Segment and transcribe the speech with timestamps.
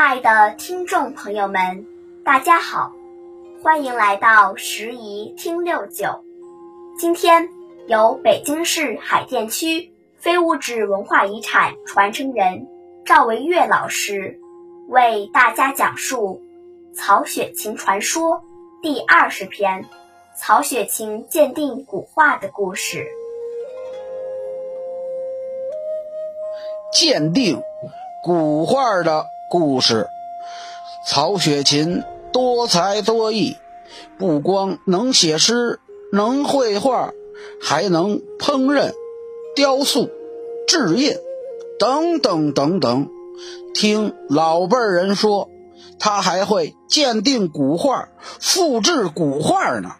[0.00, 1.86] 亲爱的听众朋友们，
[2.24, 2.90] 大家好，
[3.62, 6.24] 欢迎来到十宜听六九。
[6.98, 7.50] 今天
[7.86, 12.66] 由北京市海淀区非物质文化遗产传承人
[13.04, 14.40] 赵维月老师
[14.88, 16.40] 为大家讲述
[16.96, 18.36] 《曹雪芹传说》
[18.80, 19.82] 第二十篇
[20.34, 23.04] 《曹雪芹鉴定古画的故事》。
[26.90, 27.62] 鉴定
[28.24, 29.26] 古画的。
[29.50, 30.06] 故事：
[31.04, 33.56] 曹雪芹多才多艺，
[34.16, 35.80] 不光能写诗、
[36.12, 37.10] 能绘画，
[37.60, 38.92] 还能烹饪、
[39.56, 40.08] 雕塑、
[40.68, 41.16] 制印
[41.80, 43.08] 等等等等。
[43.74, 45.48] 听老辈人说，
[45.98, 49.96] 他还会鉴定古画、复制古画呢。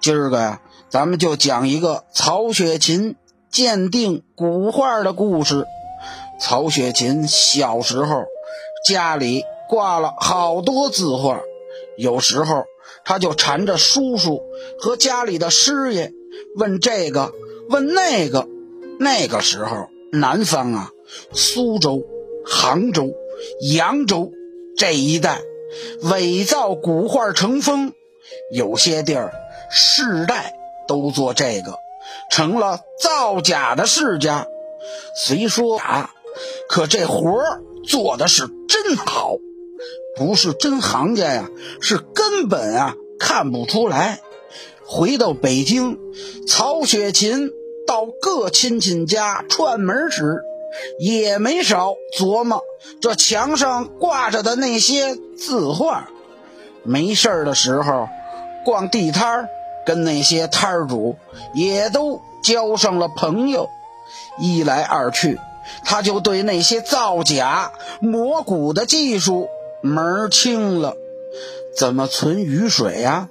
[0.00, 3.14] 今儿个呀，咱们就讲一个曹雪芹
[3.52, 5.64] 鉴定古画的故事。
[6.40, 8.24] 曹雪芹小时候。
[8.88, 11.40] 家里挂了好多字画，
[11.98, 12.64] 有时候
[13.04, 14.42] 他就缠着叔叔
[14.78, 16.12] 和家里的师爷
[16.56, 17.32] 问这个
[17.68, 18.46] 问那个。
[18.98, 20.90] 那个时候，南方啊，
[21.32, 22.02] 苏州、
[22.44, 23.14] 杭州、
[23.74, 24.30] 扬州
[24.76, 25.40] 这一带
[26.02, 27.94] 伪造古画成风，
[28.52, 29.32] 有些地儿
[29.70, 30.52] 世代
[30.86, 31.78] 都做这个，
[32.30, 34.46] 成了造假的世家。
[35.16, 36.10] 虽说假，
[36.68, 37.62] 可这活儿。
[37.82, 38.46] 做的是
[38.96, 39.36] 好，
[40.16, 41.48] 不是真行家呀，
[41.80, 44.20] 是根本啊看不出来。
[44.84, 45.98] 回到北京，
[46.48, 47.50] 曹雪芹
[47.86, 50.42] 到各亲戚家串门时，
[50.98, 52.62] 也没少琢磨
[53.00, 56.08] 这墙上挂着的那些字画。
[56.82, 58.08] 没事的时候，
[58.64, 59.48] 逛地摊
[59.86, 61.16] 跟那些摊主
[61.54, 63.68] 也都交上了朋友。
[64.40, 65.38] 一来二去。
[65.84, 69.48] 他就对那些造假、磨骨的技术
[69.82, 70.96] 门儿清了，
[71.76, 73.28] 怎么存雨水呀？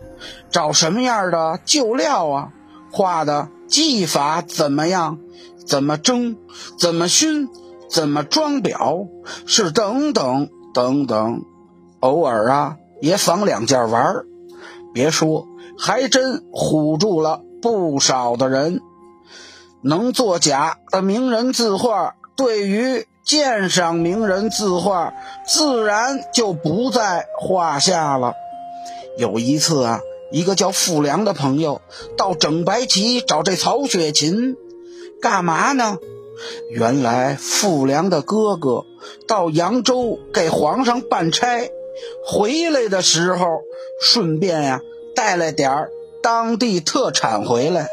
[0.52, 2.50] 找什么样的旧料啊？
[2.92, 5.20] 画的技法怎么样？
[5.66, 6.38] 怎么蒸？
[6.80, 7.50] 怎么熏？
[7.90, 9.08] 怎么装裱？
[9.46, 11.44] 是等等等等。
[12.00, 14.26] 偶尔啊，也仿两件玩儿。
[14.94, 18.82] 别说，还真唬住了不少的人。
[19.82, 22.16] 能作假的名人字画。
[22.40, 25.14] 对于鉴赏名人字画，
[25.46, 28.34] 自然就不在话下了。
[29.18, 30.00] 有一次啊，
[30.32, 31.82] 一个叫傅良的朋友
[32.16, 34.56] 到整白旗找这曹雪芹，
[35.22, 35.98] 干嘛呢？
[36.72, 38.86] 原来傅良的哥哥
[39.28, 41.70] 到扬州给皇上办差，
[42.26, 43.46] 回来的时候
[44.02, 44.80] 顺便呀
[45.14, 45.92] 带了点儿
[46.24, 47.90] 当地特产回来，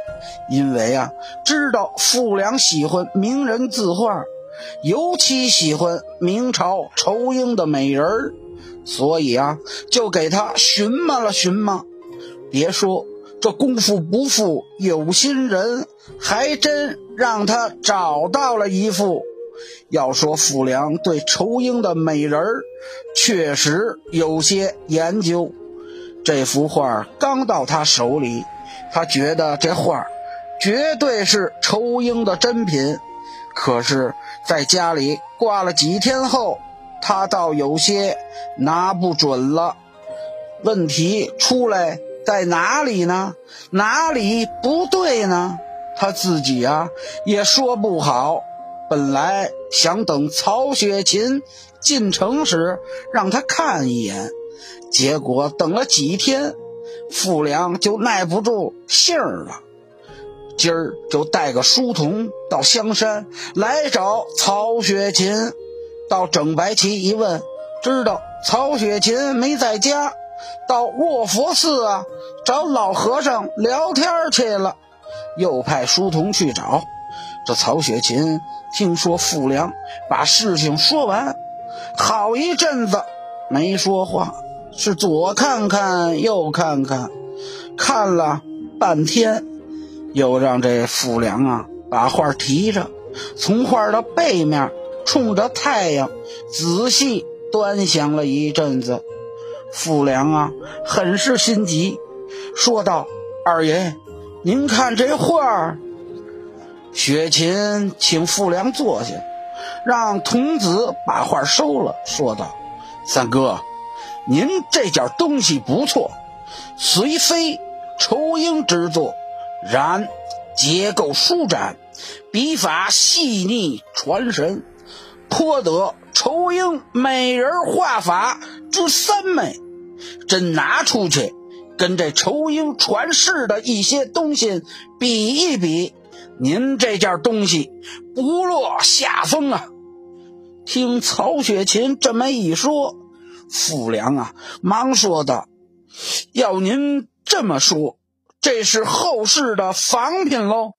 [0.52, 1.10] 因为啊
[1.44, 4.22] 知道傅良喜欢名人字画。
[4.82, 8.34] 尤其喜欢明朝仇英的美人儿，
[8.84, 9.58] 所以啊，
[9.90, 11.84] 就给他寻摸了寻摸。
[12.50, 13.06] 别说
[13.40, 15.86] 这功夫不负有心人，
[16.18, 19.22] 还真让他找到了一幅。
[19.88, 22.62] 要说傅良对仇英的美人儿
[23.14, 25.52] 确实有些研究，
[26.24, 28.44] 这幅画刚到他手里，
[28.92, 30.04] 他觉得这画
[30.60, 32.98] 绝对是仇英的真品。
[33.56, 34.14] 可是，
[34.46, 36.58] 在家里挂了几天后，
[37.00, 38.18] 他倒有些
[38.58, 39.76] 拿不准了。
[40.62, 43.34] 问题出来在哪里呢？
[43.70, 45.58] 哪里不对呢？
[45.96, 46.90] 他自己啊
[47.24, 48.42] 也说不好。
[48.90, 51.42] 本来想等曹雪芹
[51.80, 52.78] 进城时
[53.12, 54.30] 让他看一眼，
[54.92, 56.54] 结果等了几天，
[57.10, 59.60] 傅良就耐不住性儿了。
[60.56, 65.52] 今儿就带个书童到香山来找曹雪芹，
[66.08, 67.42] 到整白旗一问，
[67.82, 70.12] 知道曹雪芹没在家，
[70.66, 72.06] 到卧佛寺啊
[72.44, 74.76] 找老和尚聊天去了。
[75.36, 76.82] 又派书童去找，
[77.46, 78.40] 这曹雪芹
[78.76, 79.72] 听说傅良
[80.08, 81.36] 把事情说完，
[81.98, 83.02] 好一阵子
[83.50, 84.34] 没说话，
[84.72, 87.10] 是左看看右看看，
[87.76, 88.40] 看了
[88.80, 89.44] 半天。
[90.12, 92.90] 又让这傅良啊把画提着，
[93.36, 94.72] 从画的背面
[95.04, 96.10] 冲着太阳
[96.50, 99.04] 仔细端详了一阵子。
[99.72, 100.50] 傅良啊
[100.84, 101.98] 很是心急，
[102.54, 103.06] 说道
[103.44, 103.94] ：“二爷，
[104.42, 105.76] 您看这画。”
[106.94, 109.14] 雪琴请傅良坐下，
[109.84, 112.54] 让童子把画收了，说道
[113.06, 113.60] ：“三哥，
[114.26, 116.10] 您这件东西不错，
[116.78, 117.60] 虽非
[117.98, 119.12] 仇英之作。”
[119.72, 120.08] 然
[120.56, 121.76] 结构舒展，
[122.32, 124.64] 笔法细腻传神，
[125.28, 128.40] 颇得仇英美人画法
[128.70, 129.58] 之三美，
[130.28, 131.34] 真拿出去
[131.76, 134.62] 跟这仇英传世的一些东西
[134.98, 135.94] 比一比，
[136.40, 137.70] 您这件东西
[138.14, 139.68] 不落下风啊！
[140.64, 142.96] 听曹雪芹这么一说，
[143.50, 145.48] 傅良啊，忙说道
[146.32, 147.98] ：“要您这么说，
[148.46, 150.74] 这是后世的仿品喽。”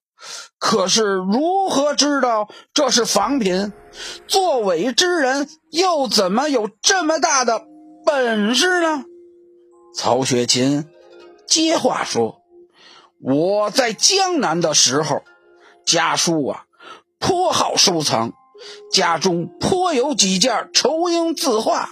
[0.58, 3.74] 可是如何知道这是仿品？
[4.26, 7.66] 作伪之人又怎么有这么大的
[8.06, 9.04] 本事呢？
[9.94, 10.86] 曹雪芹
[11.46, 12.40] 接话说
[13.20, 15.22] ：“我在江南的时候，
[15.84, 16.64] 家书啊
[17.18, 18.32] 颇好收藏，
[18.90, 21.90] 家中颇有几件仇英字画。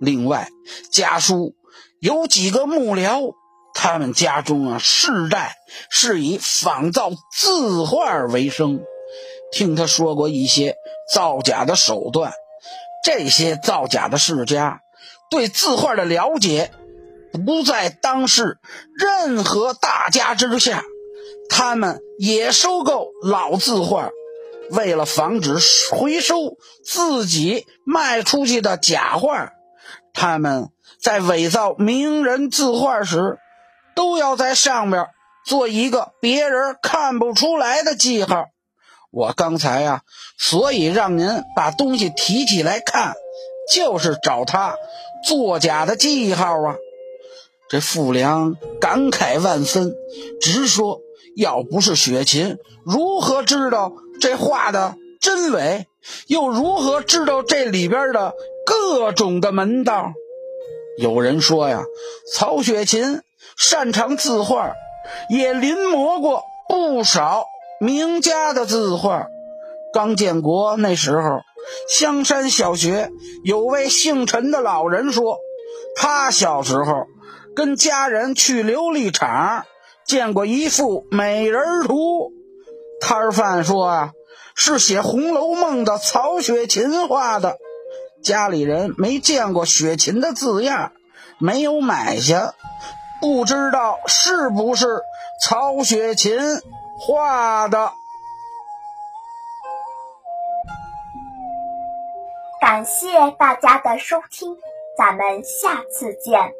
[0.00, 0.48] 另外，
[0.92, 1.56] 家书
[1.98, 3.34] 有几个幕僚。”
[3.82, 5.56] 他们家中啊，世代
[5.88, 8.82] 是以仿造字画为生。
[9.52, 10.76] 听他说过一些
[11.14, 12.34] 造假的手段，
[13.02, 14.82] 这些造假的世家
[15.30, 16.70] 对字画的了解
[17.46, 18.58] 不在当世
[18.98, 20.84] 任何大家之下。
[21.48, 24.10] 他们也收购老字画，
[24.72, 25.56] 为了防止
[25.90, 29.52] 回收自己卖出去的假画，
[30.12, 30.68] 他们
[31.02, 33.38] 在伪造名人字画时。
[34.00, 35.08] 都要在上面
[35.44, 38.46] 做一个别人看不出来的记号。
[39.10, 40.00] 我刚才呀，
[40.38, 43.12] 所以让您把东西提起来看，
[43.70, 44.74] 就是找他
[45.22, 46.76] 作假的记号啊。
[47.68, 49.94] 这傅良感慨万分，
[50.40, 51.02] 直说：
[51.36, 52.56] 要不是雪琴，
[52.86, 55.86] 如何知道这画的真伪？
[56.26, 58.32] 又如何知道这里边的
[58.64, 60.14] 各种的门道？
[60.96, 61.82] 有人说呀，
[62.32, 63.20] 曹雪芹。
[63.56, 64.74] 擅长字画，
[65.28, 67.46] 也临摹过不少
[67.80, 69.26] 名家的字画。
[69.92, 71.40] 刚建国那时候，
[71.88, 73.10] 香山小学
[73.44, 75.38] 有位姓陈的老人说，
[75.96, 77.06] 他小时候
[77.56, 79.64] 跟家人去琉璃厂
[80.06, 82.32] 见过一幅美人图。
[83.00, 84.12] 摊贩说啊，
[84.54, 87.56] 是写《红楼梦》的曹雪芹画的。
[88.22, 90.92] 家里人没见过雪芹的字样，
[91.38, 92.54] 没有买下。
[93.20, 95.02] 不知道是不是
[95.40, 96.38] 曹雪芹
[96.98, 97.92] 画的？
[102.60, 104.56] 感谢大家的收听，
[104.96, 106.52] 咱们下次见。